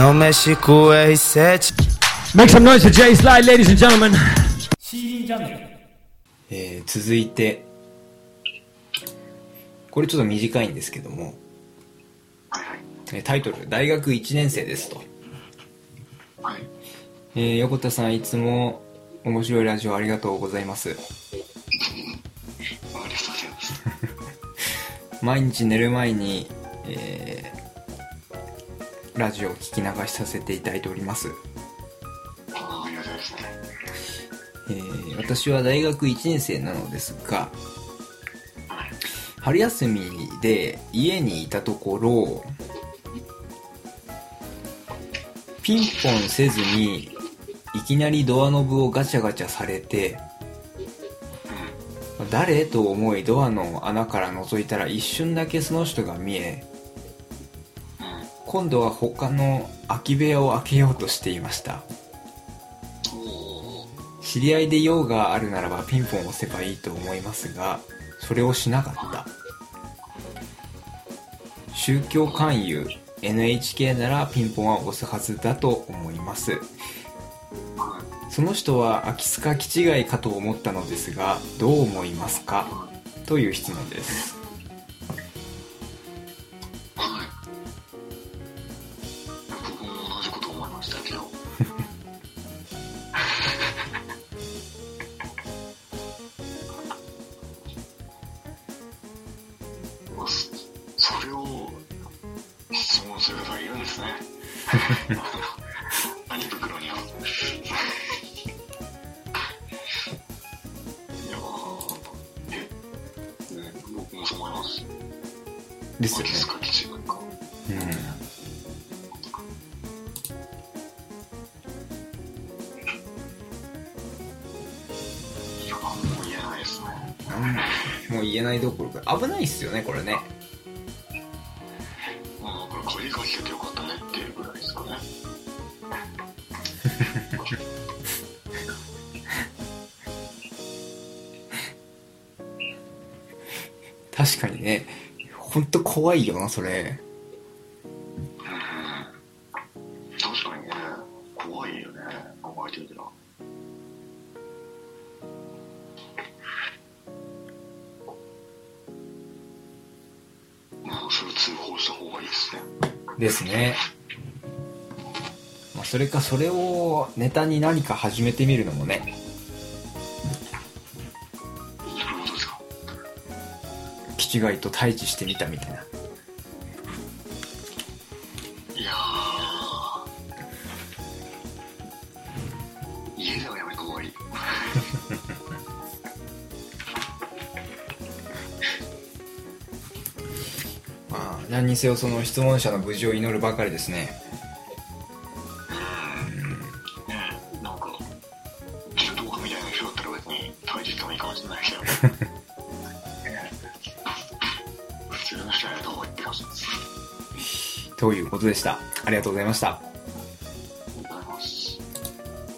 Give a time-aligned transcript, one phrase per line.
[0.00, 1.60] No Mexico, he said.
[2.34, 4.12] Make some noise for Jay Slide, ladies and gentlemen.
[6.50, 7.62] えー続いて
[9.90, 11.34] これちょっと短いんですけども
[13.12, 15.04] えータイトル「大学1年生です」と、
[16.42, 16.62] はい。
[17.36, 18.80] えー横田さんいつも
[19.24, 20.96] 面白いラジオありがとうございます。
[25.20, 26.59] 毎日寝る前に、えー
[29.16, 31.28] ラジオを聞き流しさせていただいております、
[32.54, 33.40] ああ、ありがたいですね。
[34.70, 37.50] えー私は大学1年生なのですが
[39.38, 40.00] 春休み
[40.40, 42.44] で家にいたところ
[45.62, 47.10] ピンポンせずに
[47.74, 50.18] いきなりドアノブをガチャガチャされて
[52.30, 56.64] 誰と思いドアの穴から覗いたら一瞬だけその人が見え
[58.50, 61.82] 今度は他の空き部屋を開けようとしていました。
[64.20, 67.78] 知り合いで用があるならばピンポン押せばいいと思いますが
[68.18, 69.24] それをしなかった。
[71.76, 72.88] 宗教勧誘
[73.22, 76.58] NHK ならピンポンは押すはずだと思います。
[78.30, 82.66] その人は空き巣か気違いかと思ったのですがどう思いますか？
[83.26, 84.39] という質問です。
[101.10, 101.68] それを
[102.70, 104.06] 質問する方がいるんですね。
[106.28, 106.96] 何袋には。
[106.96, 106.98] い
[111.30, 111.98] やー
[112.52, 112.58] え、
[113.60, 114.84] ね、僕もそう思います。
[115.98, 117.18] ですよねか気違いか。
[117.68, 117.74] うん
[125.66, 126.86] いや、もう言えないですね。
[128.10, 130.18] もう言えないどころか危ないっすよねこれね
[133.00, 134.98] まあ、だから鍵かけてよかったねっていうぐらいですかね。
[144.12, 144.86] 確かにね
[145.38, 147.00] ほんと怖いよなそれ
[150.20, 150.70] 確かにね、
[151.34, 152.00] 怖いよね、
[152.42, 153.02] 考えてみたら。
[161.10, 162.62] まあ、それ通報した方がいいですね。
[163.18, 163.74] ですね、
[165.74, 169.16] まあ、それかそれをネタに何か始めてみるのもね。
[171.78, 172.60] どういうことですか？
[174.18, 175.84] 気違いと対峙してみたみたいな
[191.50, 194.08] 何にせよその質問者の無事を祈るばかりですね、
[207.96, 209.89] ということでしたありがとうございました